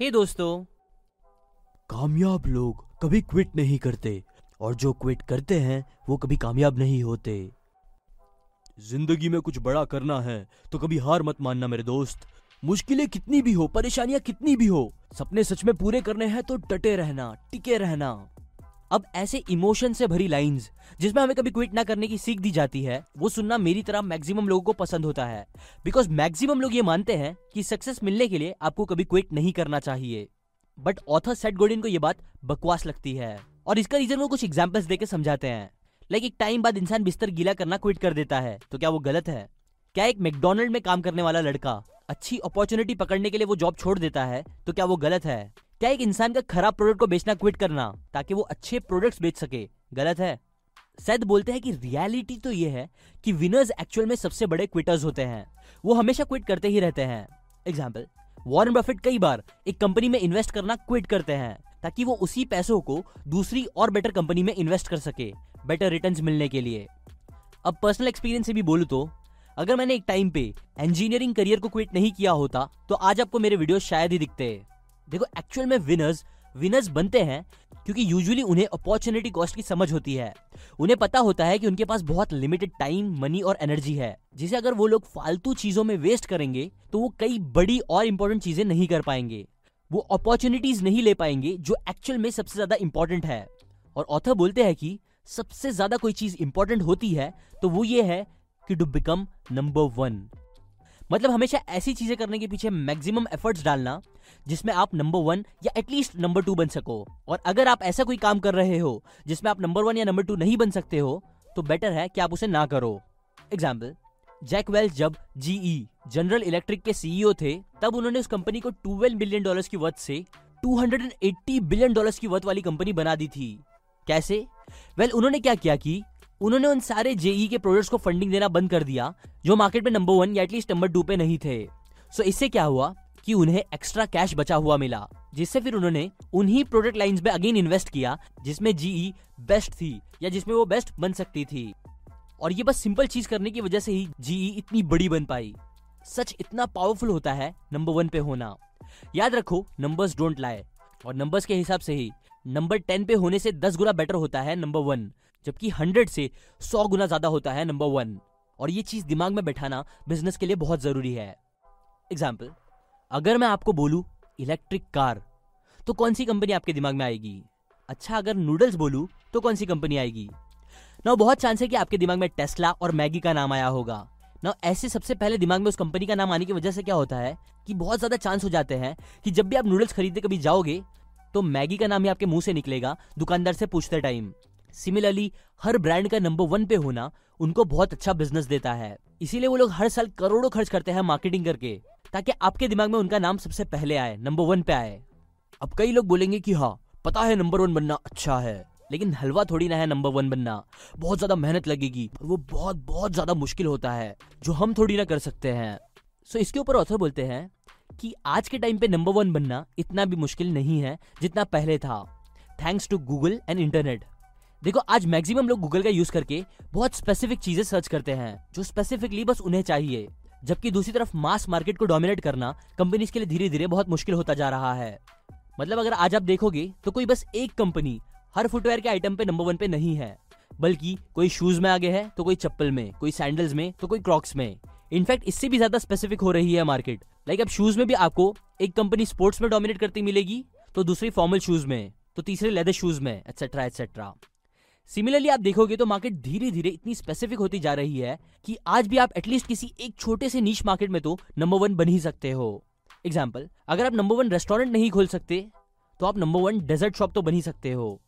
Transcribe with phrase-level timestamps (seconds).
[0.00, 0.64] हे दोस्तों,
[1.90, 4.22] कामयाब लोग कभी क्विट नहीं करते,
[4.60, 7.34] और जो क्विट करते हैं, वो कभी कामयाब नहीं होते।
[8.78, 12.26] ज़िंदगी में कुछ बड़ा करना है तो कभी हार मत मानना मेरे दोस्त।
[12.62, 16.56] मुश्किलें कितनी भी हो, परेशानियाँ कितनी भी हो, सपने सच में पूरे करने हैं तो
[16.56, 18.12] डटे रहना, टिके रहना।
[18.92, 20.70] अब ऐसे इमोशन से भरी लाइंस
[21.00, 24.02] जिसमें हमें कभी क्विट ना करने की सीख दी जाती है, वो सुनना मेरी तरह
[24.02, 25.46] मैक्सिमम लोगों को पसंद होता है।
[25.84, 29.52] बिकॉज़ मैक्सिमम लोग ये मानते हैं कि सक्सेस मिलने के लिए आपको कभी क्विट नहीं
[29.52, 30.28] करना चाहिए।
[30.78, 34.44] बट ऑथर सेट गोडिन को ये बात बकवास लगती है। और इसका रीजन वो कुछ
[34.44, 35.70] एग्जाम्पल्स देकर समझाते हैं।
[36.10, 38.98] लाइक एक टाइम बाद इंसान बिस्तर गीला करना क्विट कर देता है तो क्या वो
[38.98, 39.48] गलत है?
[39.94, 43.76] क्या एक मैकडोनल्ड में काम करने वाला लड़का अच्छी अपॉर्चुनिटी पकड़ने के लिए वो जॉब
[43.76, 45.52] छोड़ देता है तो क्या वो गलत है?
[45.82, 49.36] क्या एक इंसान का खराब प्रोडक्ट को बेचना क्विट करना, ताकि वो अच्छे प्रोडक्ट्स बेच
[49.36, 49.62] सके?
[49.94, 50.38] गलत है।
[50.98, 52.88] सैद बोलते हैं कि रियलिटी तो ये है
[53.24, 55.44] कि विनर्स एक्चुअल में सबसे बड़े क्विटर्स होते हैं।
[55.84, 57.26] वो हमेशा क्विट करते ही रहते हैं।
[57.66, 58.06] एग्ज़ाम्पल
[58.46, 62.44] वॉरेन बफेट कई बार एक कंपनी में इन्वेस्ट करना क्विट करते हैं, ताकि वो उसी
[62.46, 65.32] पैसों को दूसरी और बेटर कंपनी में इन्वेस्ट कर सके
[65.66, 66.86] बेटर रिटर्न्स मिलने के लिए।
[67.64, 69.08] अब पर्सनल एक्सपीरियंस से भी बोलू तो
[69.56, 73.38] अगर मैंने एक टाइम पे इंजीनियरिंग करियर को क्विट नहीं किया होता तो आज आपको
[73.38, 74.60] मेरे वीडियो शायद ही दिखते।
[75.12, 76.24] देखो एक्चुअल में विनर्स
[76.54, 77.44] विनर्स बनते हैं
[77.86, 80.32] क्योंकि यूजुअली उन्हें अपॉर्चुनिटी कॉस्ट की समझ होती है।
[80.78, 84.56] उन्हें पता होता है कि उनके पास बहुत लिमिटेड टाइम मनी और एनर्जी है। जिसे
[84.56, 88.64] अगर वो लोग फालतू चीज़ों में वेस्ट करेंगे तो वो कई बड़ी और इंपॉर्टेंट चीज़ें
[88.64, 89.46] नहीं कर पाएँगे।
[89.90, 93.46] वो अपॉर्चुनिटीज़ नहीं ले पाएँगे, जो एक्चुअल में सबसे ज़्यादा इंपॉर्टेंट है।
[93.96, 97.32] और ऑथर बोलते हैं कि सबसे ज़्यादा कोई चीज़ इंपॉर्टेंट होती है
[97.62, 98.26] तो वो ये है
[98.68, 100.22] कि टू बिकम नंबर वन
[101.12, 104.00] मतलब हमेशा ऐसी चीज़ें करने के पीछे मैक्सिमम एफर्ट्स डालना
[104.46, 108.16] जिसमें आप नंबर वन या एटलीस्ट नंबर टू बन सको। और अगर आप ऐसा कोई
[108.16, 111.22] काम कर रहे हो जिसमें आप नंबर वन या नंबर टू नहीं बन सकते हो
[111.56, 113.00] तो बेटर है कि आप उसे ना करो।
[113.52, 113.94] एग्ज़ाम्पल
[114.42, 119.14] जैक वेल्स जब जीई जनरल इलेक्ट्रिक के सीईओ थे तब उन्होंने उस कंपनी को 12
[119.16, 120.24] बिलियन डॉलर्स की वर्थ से
[120.62, 123.58] 280 बिलियन डॉलर्स की वर्थ वाली कंपनी बना दी थी।
[124.06, 124.36] कैसे?
[124.98, 126.02] वेल well, उन्होंने क्या किया कि
[126.42, 129.12] उन्होंने उन सारे जेई के प्रोडक्ट्स को फंडिंग देना बंद कर दिया,
[129.44, 131.68] जो मार्केट में नंबर वन या एटलीस्ट नंबर टू पे नहीं थे।
[132.12, 132.94] सो इससे क्या हुआ
[133.24, 137.56] कि उन्हें एक्स्ट्रा कैश बचा हुआ मिला, जिससे फिर उन्होंने उन्हीं प्रोडक्ट लाइंस में अगेन
[137.56, 141.72] इन्वेस्ट किया, जिसमें जीई बेस्ट थी या जिसमें वो बेस्ट बन सकती थी।
[142.40, 145.54] और ये बस सिंपल चीज़ करने की वजह से ही जीई इतनी बड़ी बन पाई।
[146.06, 148.54] सच इतना पावरफुल होता है नंबर वन पे होना।
[149.16, 150.64] याद रखो नंबर्स डोंट लाए
[151.06, 152.10] और नंबर्स के हिसाब से ही
[152.46, 155.10] नंबर टेन पे होने से दस गुना बेटर होता है नंबर वन
[155.46, 156.30] जबकि हंड्रेड से
[156.60, 158.18] सौ गुना ज़्यादा होता है नंबर वन
[158.58, 161.28] और ये चीज़ दिमाग में बैठाना बिज़नेस के लिए बहुत ज़रूरी है.
[162.10, 162.50] एग्ज़ाम्पल
[163.10, 164.04] अगर मैं आपको बोलू
[164.38, 165.22] इलेक्ट्रिक कार
[165.80, 167.42] तो कौन सी कंपनी आपके दिमाग में आएगी?
[167.88, 170.28] अच्छा अगर नूडल्स बोलू तो कौन सी कंपनी आएगी?
[171.06, 174.06] ना बहुत चांस है कि आपके दिमाग में टेस्ला और मैगी का नाम आया होगा.
[174.44, 176.94] ना ऐसे सबसे पहले दिमाग में उस कंपनी का नाम आने की वजह से क्या
[176.94, 177.36] होता है
[177.66, 180.82] कि बहुत ज़्यादा चांस हो जाते हैं कि जब भी आप नूडल्स खरीदने कभी जाओगे
[181.34, 184.32] तो मैगी का नाम ही आपके मुँह से निकलेगा दुकानदार से पूछते टाइम.
[184.74, 187.10] सिमिलरली हर ब्रांड का नंबर वन पे होना
[187.40, 191.00] उनको बहुत अच्छा बिज़नेस देता है। इसीलिए वो लोग हर साल करोड़ों खर्च करते हैं
[191.02, 191.80] मार्केटिंग करके,
[192.12, 195.00] ताकि आपके दिमाग में उनका नाम सबसे पहले आए नंबर वन पे आए।
[195.60, 199.44] अब कई लोग बोलेंगे कि हाँ पता है नंबर वन बनना अच्छा है, लेकिन हलवा
[199.44, 200.62] थोड़ी ना है नंबर वन बनना।
[200.96, 204.96] बहुत ज़्यादा मेहनत लगेगी और वो बहुत बहुत ज़्यादा मुश्किल होता है, जो हम थोड़ी
[204.96, 205.78] ना कर सकते हैं।
[206.30, 207.50] सो इसके ऊपर ऑथर बोलते हैं
[207.90, 211.78] कि आज के टाइम पे नंबर वन बनना इतना भी मुश्किल नहीं है जितना पहले
[211.78, 212.04] था।
[212.58, 214.04] Thanks to Google and internet
[214.62, 218.62] देखो, आज मैक्सिमम लोग गूगल का यूज़ करके बहुत स्पेसिफिक चीज़ें सर्च करते हैं, जो
[218.62, 220.06] स्पेसिफिकली बस उन्हें चाहिए।
[220.42, 224.14] जबकि दूसरी तरफ़ मास मार्केट को डोमिनेट करना कंपनीज़ के लिए धीरे धीरे बहुत मुश्किल
[224.14, 224.98] होता जा रहा है।
[225.60, 227.98] मतलब अगर आज आप देखोगे तो कोई बस एक कंपनी
[228.34, 230.16] हर फुटवेयर के आइटम पे नंबर वन पे नहीं है,
[230.60, 234.00] बल्कि कोई शूज़ में आगे है तो कोई चप्पल में, कोई सैंडल्स में तो कोई
[234.00, 234.58] क्रॉक्स में।
[234.92, 238.34] इनफैक्ट इससे भी ज़्यादा स्पेसिफिक हो रही है मार्केट लाइक अब शूज़ में भी आपको
[238.60, 240.44] एक कंपनी स्पोर्ट्स में डोमिनेट करती मिलेगी
[240.74, 244.14] तो दूसरी फॉर्मल शूज़ में तो तीसरे लेदर शूज़ में एक्सेट्रा एक्सेट्रा
[244.90, 248.88] सिमिलरली आप देखोगे तो मार्केट धीरे धीरे इतनी स्पेसिफिक होती जा रही है कि आज
[248.88, 251.98] भी आप एटलीस्ट किसी एक छोटे से नीच मार्केट में तो नंबर वन बन ही
[252.00, 252.48] सकते हो।
[253.04, 255.46] एग्ज़ाम्पल अगर आप नंबर वन रेस्टोरेंट नहीं खोल सकते
[256.00, 258.00] तो आप नंबर वन डेजर्ट शॉप तो बन ही सकते हो।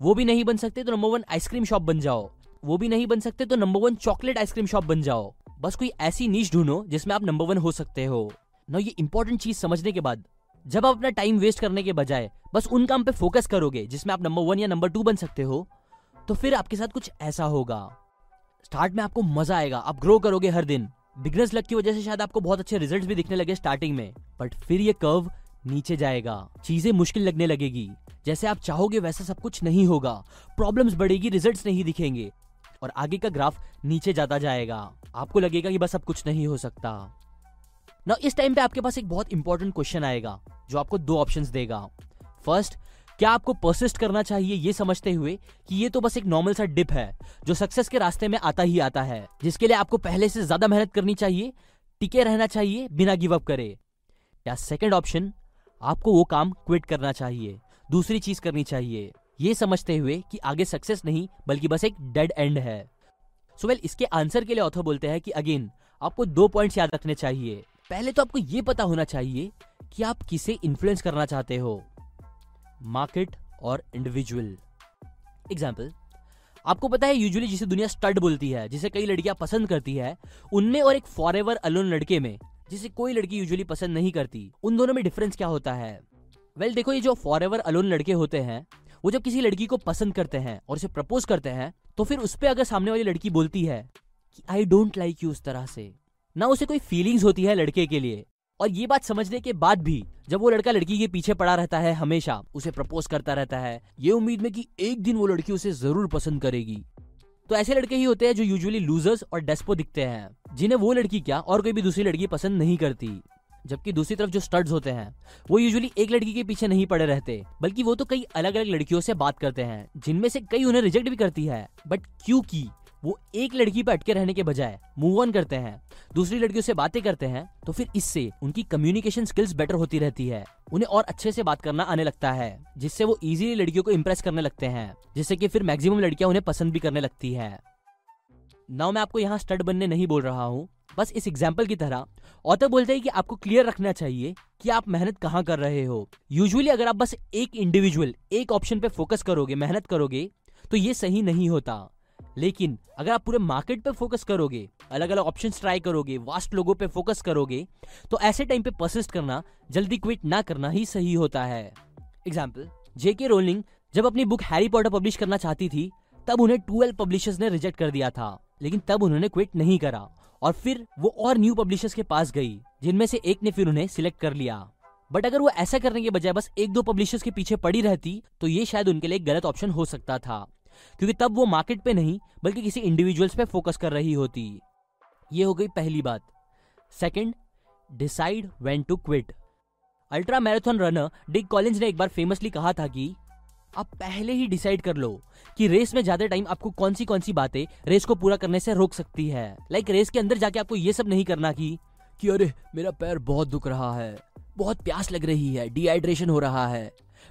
[0.00, 2.28] वो भी नहीं बन सकते तो नंबर वन आइसक्रीम शॉप बन जाओ।
[2.62, 5.90] वो भी नहीं बन सकते तो number one chocolate ice cream shop बन जाओ। बस कोई
[6.00, 8.30] ऐसी नीच ढूंढो जिसमें आप नंबर वन हो सकते हो।
[8.68, 10.24] ना ये इंपॉर्टेंट चीज़ समझने के बाद,
[10.66, 14.14] जब आप अपना टाइम वेस्ट करने के बजाय बस उन काम पे फोकस करोगे जिसमें
[14.14, 15.66] आप नंबर वन या नंबर टू बन सकते हो
[16.30, 17.96] तो फिर आपके साथ कुछ ऐसा होगा।
[18.64, 20.88] स्टार्ट में आपको मज़ा आएगा। आप ग्रो करोगे हर दिन।
[21.18, 24.14] बिगनेस लक की वजह से शायद आपको बहुत अच्छे रिजल्ट्स भी दिखने लगे स्टार्टिंग में।
[24.40, 25.30] बट फिर ये कर्व
[25.66, 27.90] नीचे जाएगा। चीज़ें मुश्किल लगने लगेगी।
[28.26, 30.12] जैसे आप चाहोगे वैसा सब कुछ नहीं होगा।
[30.56, 32.32] प्रॉब्लम्स बढ़ेगी रिजल्ट्स नहीं दिखेंगे।
[32.82, 36.56] और आगे का ग्राफ नीचे जाता जाएगा। आपको लगेगा कि बस अब कुछ नहीं हो
[36.56, 37.20] सकता।
[38.08, 40.40] ना इस टाइम पे आपके पास एक बहुत इंपॉर्टेंट क्वेश्चन आएगा,
[40.70, 41.88] जो आपको दो ऑप्शंस देगा।
[42.44, 42.78] फ़र्स्ट
[43.20, 45.34] क्या आपको परसिस्ट करना चाहिए ये समझते हुए
[45.68, 48.62] कि ये तो बस एक नॉर्मल सा डिप है जो सक्सेस के रास्ते में आता
[48.62, 51.52] ही आता है जिसके लिए आपको पहले से ज़्यादा मेहनत करनी चाहिए
[52.00, 53.66] टिके रहना चाहिए बिना गिव अप करे।
[54.46, 55.32] या सेकंड ऑप्शन
[55.80, 57.58] आपको वो काम क्विट करना चाहिए
[57.90, 62.32] दूसरी चीज़ करनी चाहिए ये समझते हुए कि आगे सक्सेस नहीं बल्कि बस एक डेड
[62.38, 65.70] एंड है। सो so वेल well, इसके आंसर के लिए ऑथर बोलते हैं कि अगेन
[66.02, 69.50] आपको दो पॉइंट्स याद रखने चाहिए। पहले तो आपको ये पता होना चाहिए
[69.92, 71.82] कि आप किसे इन्फ्लुएंस करना चाहते हो।
[72.82, 74.56] मार्केट और इंडिविजुअल
[75.52, 75.92] एग्ज़ाम्पल
[76.66, 80.16] आपको पता है यूजुअली जिसे दुनिया स्टड बोलती है जिसे कई लड़कियाँ पसंद करती है
[80.52, 82.38] उनमें और एक फॉर एवर अलोन लड़के में
[82.70, 86.00] जिसे कोई लड़की यूजुअली पसंद नहीं करती उन दोनों में डिफरेंस क्या होता है?
[86.58, 88.66] वेल well, देखो ये जो फॉर एवर अलोन लड़के होते हैं
[89.04, 92.18] वो जब किसी लड़की को पसंद करते हैं और उसे प्रपोज करते हैं तो फिर
[92.18, 93.90] उस पर अगर सामने वाली लड़की बोलती है
[94.36, 95.94] कि आई डोंट लाइक यू उस तरह से
[96.36, 98.26] ना उसे कोई फीलिंग्स होती है लड़के के लिए
[98.60, 101.78] और ये बात समझने के बाद भी, जब वो लड़का लड़की के पीछे पड़ा रहता
[101.78, 105.52] है, हमेशा उसे प्रपोज करता रहता है, ये उम्मीद में कि एक दिन वो लड़की
[105.52, 106.84] उसे ज़रूर पसंद करेगी।
[107.50, 110.92] तो ऐसे लड़के ही होते हैं जो यूजुअली लूजर्स और डेस्पो दिखते हैं, जिन्हें वो
[110.92, 113.20] लड़की क्या और कोई भी दूसरी लड़की पसंद नहीं करती।
[113.66, 115.14] जबकि दूसरी तरफ़ जो स्टड्स होते हैं,
[115.50, 118.66] वो यूजुअली एक लड़की के पीछे नहीं पड़े रहते, बल्कि वो तो कई अलग अलग
[118.66, 122.68] लड़कियों से बात करते हैं, जिनमें से कई उन्हें रिजेक्ट भी करती है। बट क्योंकि
[123.02, 125.80] वो एक लड़की पर अटके रहने के बजाय मूव ऑन करते हैं।
[126.14, 130.26] दूसरी लड़कियों से बातें करते हैं तो फिर इससे उनकी कम्युनिकेशन स्किल्स बेटर होती रहती
[130.28, 133.90] है। उन्हें और अच्छे से बात करना आने लगता है, जिससे वो इजीली लड़कियों को
[133.90, 137.58] इम्प्रेस करने लगते हैं, जिससे कि फिर मैक्सिमम लड़कियाँ उन्हें पसंद भी करने लगती है।
[138.68, 140.68] नाउ मैं आपको यहाँ स्टड बनने नहीं बोल रहा हूँ,
[140.98, 142.04] बस इस एग्ज़ाम्पल की तरह।
[142.44, 146.08] ऑथर बोलते हैं कि आपको क्लियर रखना चाहिए कि आप मेहनत कहाँ कर रहे हो।
[146.32, 150.30] यूजुअली अगर आप बस एक इंडिविजुअल एक ऑप्शन पे फोकस करोगे, मेहनत करोगे
[150.70, 151.74] तो ये सही नहीं होता।
[152.38, 156.74] लेकिन अगर आप पूरे मार्केट पे फोकस करोगे अलग अलग ऑप्शन ट्राई करोगे वास्ट लोगों
[156.74, 157.66] पे फोकस करोगे
[158.10, 161.64] तो ऐसे टाइम पे परसिस्ट करना, जल्दी क्विट ना करना ही सही होता है।
[162.26, 163.62] एग्ज़ाम्पल जेके रोलिंग
[163.94, 165.90] जब अपनी बुक हैरी पॉटर पब्लिश करना चाहती थी,
[166.28, 170.08] तब उन्हें ट्वेल्व पब्लिशर्स ने रिजेक्ट कर दिया था, लेकिन तब उन्होंने क्विट नहीं करा,
[170.42, 173.86] और फिर वो और न्यू पब्लिशर्स के पास गई, जिनमें से एक ने फिर उन्हें
[173.88, 174.66] सिलेक्ट कर लिया।
[175.10, 178.22] बट अगर वो ऐसा करने के बजाय बस एक दो पब्लिशर्स के पीछे पड़ी रहती
[178.40, 180.46] तो ये शायद उनके लिए गलत ऑप्शन हो सकता था।
[180.98, 184.60] क्योंकि तब वो मार्केट पे नहीं बल्कि किसी इंडिविजुअल्स पे फोकस कर रही होती।
[185.30, 186.22] ये हो गई पहली बात।
[186.92, 187.34] Second
[187.90, 189.32] decide when to quit
[190.10, 193.14] ultra marathon runner Dick Collins ने एक बार फेमसली कहा था कि
[193.72, 195.10] आप पहले ही डिसाइड कर लो
[195.56, 198.60] कि रेस में ज़्यादा टाइम आपको कौन सी कौन सी बातें रेस को पूरा करने
[198.60, 201.52] से रोक सकती है। लाइक like, रेस के अंदर जाके आपको ये सब नहीं करना
[201.52, 201.78] की
[202.20, 204.16] कि अरे मेरा पैर बहुत दुख रहा है
[204.56, 206.90] बहुत प्यास लग रही है डिहाइड्रेशन हो रहा है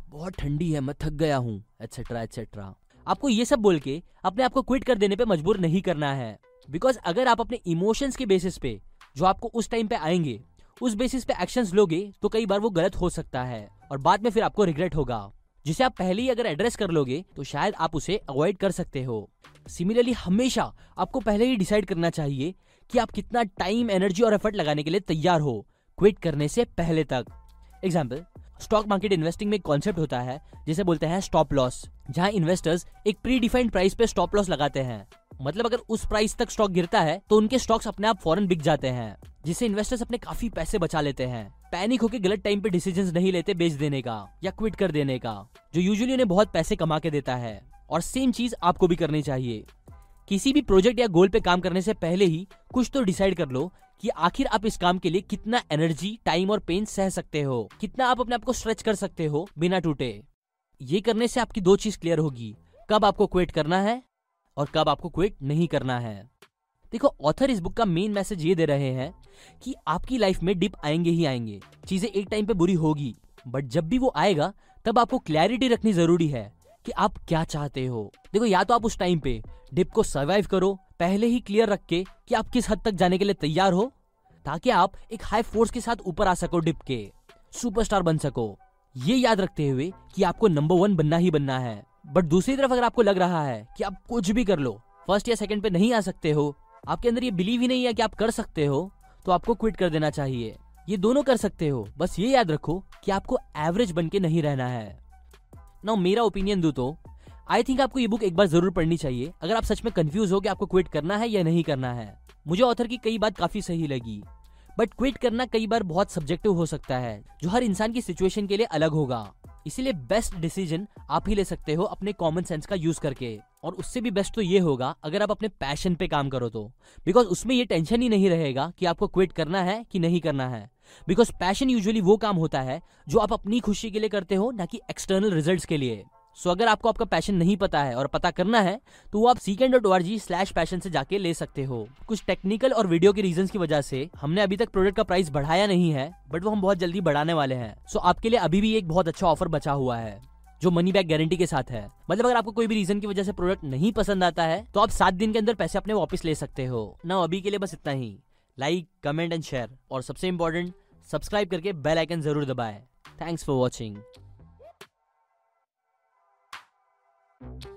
[0.09, 2.73] बहुत ठंडी है मैं थक गया हूँ एक्सेट्रा एक्सेट्रा
[3.07, 6.13] आपको ये सब बोल के अपने आप को क्विट कर देने पे मजबूर नहीं करना
[6.13, 6.37] है।
[6.67, 8.79] बिकॉज़ अगर आप अपने इमोशंस के बेसिस पे,
[9.15, 10.39] जो आपको उस टाइम पे आएँगे,
[10.81, 14.23] उस बेसिस पे एक्शंस लोगे तो कई बार वो गलत हो सकता है और बाद
[14.23, 15.31] में फिर आपको रिग्रेट होगा।
[15.65, 19.03] जिसे आप पहले ही अगर एड्रेस कर लोगे तो शायद आप उसे अवॉइड कर सकते
[19.03, 19.29] हो।
[19.67, 22.53] सिमिलरली हमेशा आपको पहले ही डिसाइड करना चाहिए
[22.89, 25.65] कि आप कितना टाइम एनर्जी और एफर्ट लगाने के लिए तैयार हो
[25.97, 27.25] क्विट करने से पहले तक।
[27.83, 28.23] एग्ज़ाम्पल
[28.59, 32.85] स्टॉक मार्केट इन्वेस्टिंग में एक कॉन्सेप्ट होता है, जिसे बोलते हैं स्टॉप लॉस जहाँ इन्वेस्टर्स
[33.07, 35.07] एक प्री डिफाइंड प्राइस पे स्टॉप लॉस लगाते हैं।
[35.41, 38.61] मतलब अगर उस प्राइस तक स्टॉक गिरता है तो उनके स्टॉक्स अपने आप फॉरन बिक
[38.61, 39.15] जाते हैं,
[39.45, 43.31] जिससे इन्वेस्टर्स अपने काफ़ी पैसे बचा लेते हैं। पैनिक होकर गलत टाइम पे डिसीज़न नहीं
[43.31, 45.33] लेते बेच देने का, या क्विट कर देने का,
[45.73, 49.21] जो यूजुअली उन्हें बहुत पैसे कमा के देता है। और सेम चीज़ आपको भी करनी
[49.21, 49.65] चाहिए।
[50.29, 53.49] किसी भी प्रोजेक्ट या गोल पे काम करने से पहले ही कुछ तो डिसाइड कर
[53.49, 53.71] लो
[54.03, 57.69] कि आखिर आप इस काम के लिए कितना एनर्जी टाइम और पेन सह सकते हो?
[57.81, 60.21] कितना आप अपने आप को स्ट्रेच कर सकते हो बिना टूटे?
[60.81, 62.55] ये करने से आपकी दो चीज़ क्लियर होगी।
[62.89, 64.01] कब आपको क्वेट करना है
[64.57, 66.29] और कब आपको क्वेट नहीं करना है।
[66.91, 69.13] देखो ऑथर इस बुक का मेन मैसेज ये दे रहे हैं
[69.63, 73.15] कि आपकी लाइफ में डिप आएँगे ही आएँगे। चीज़ें एक टाइम पे बुरी होगी
[73.47, 74.53] बट जब भी वो आएगा,
[74.85, 76.51] तब आपको क्लैरिटी रखनी ज़रूरी है
[76.85, 79.41] कि आप क्या चाहते हो। देखो, या तो आप उस टाइम पे
[79.73, 83.17] डिप को सर्वाइव करो पहले ही क्लियर रख के कि आप किस हद तक जाने
[83.17, 83.91] के लिए तैयार हो,
[84.45, 87.11] ताकि आप एक हाई फोर्स के साथ ऊपर आ सको डिप के।
[87.51, 88.57] सुपरस्टार बन सको।
[88.95, 92.71] ये याद रखते हुए कि आपको नंबर वन बनना ही बनना है। बट दूसरी तरफ़
[92.71, 95.69] अगर आपको लग रहा है कि आप कुछ भी कर लो फ़र्स्ट या सेकंड पे
[95.69, 96.55] नहीं आ सकते हो,
[96.87, 98.91] आपके अंदर ये बिलीव ही नहीं है कि आप कर सकते हो
[99.25, 100.57] तो आपको क्विट कर देना चाहिए।
[100.89, 104.41] ये दोनों कर सकते हो। बस ये याद रखो कि आपको एवरेज बन के नहीं
[104.41, 104.99] रहना है।
[105.85, 106.95] ना मेरा ओपिनियन दू तो
[107.49, 110.31] आई थिंक आपको ये बुक एक बार ज़रूर पढ़नी चाहिए। अगर आप सच में कंफ्यूज
[110.31, 113.37] हो कि आपको क्विट करना है या नहीं करना है। मुझे ऑथर की कई बात
[113.37, 114.21] काफ़ी सही लगी।
[114.79, 118.47] बट क्विट करना कई बार बहुत सब्जेक्टिव हो सकता है, जो हर इंसान की सिचुएशन
[118.47, 119.33] के लिए अलग होगा।
[119.67, 123.73] इसीलिए बेस्ट डिसीज़न आप ही ले सकते हो अपने कॉमन सेंस का यूज़ करके। और
[123.73, 126.63] उससे भी बेस्ट तो ये होगा, अगर आप अपने पैशन पे काम करो तो।
[127.05, 130.47] बिकॉज़ उसमें ये टेंशन ही नहीं रहेगा कि आपको क्विट करना है कि नहीं करना
[130.49, 130.69] है।
[131.07, 134.51] बिकॉज़ पैशन यूजुअली वो काम होता है, जो आप अपनी खुशी के लिए करते हो,
[134.51, 136.03] ना कि एक्सटर्नल रिज़ल्ट के लिए।
[136.39, 138.79] सो अगर आपको आपका पैशन नहीं पता है और पता करना है
[139.13, 142.73] तो वो आप second dot o slash passion से जाके ले सकते हो। कुछ टेक्निकल
[142.73, 145.91] और वीडियो के रीजन की वजह से हमने अभी तक प्रोडक्ट का प्राइस बढ़ाया नहीं
[145.91, 148.87] है बट वो हम बहुत जल्दी बढ़ाने वाले हैं। सो आपके लिए अभी भी एक
[148.87, 150.21] बहुत अच्छा ऑफ़र बचा हुआ है,
[150.61, 153.23] जो मनी बैक गारंटी के साथ है। मतलब अगर आपको कोई भी रीजन की वजह
[153.23, 156.25] से प्रोडक्ट नहीं पसंद आता है तो आप सात दिन के अंदर पैसे अपने वापस
[156.25, 158.17] ले सकते हो। ना अभी के लिए बस इतना ही।
[158.57, 160.73] लाइक कमेंट एंड शेयर और सबसे इंपॉर्टेंट
[161.09, 162.81] सब्सक्राइब करके बेल आइकन ज़रूर दबाए।
[163.21, 163.95] Thanks for watching
[167.41, 167.68] Bye.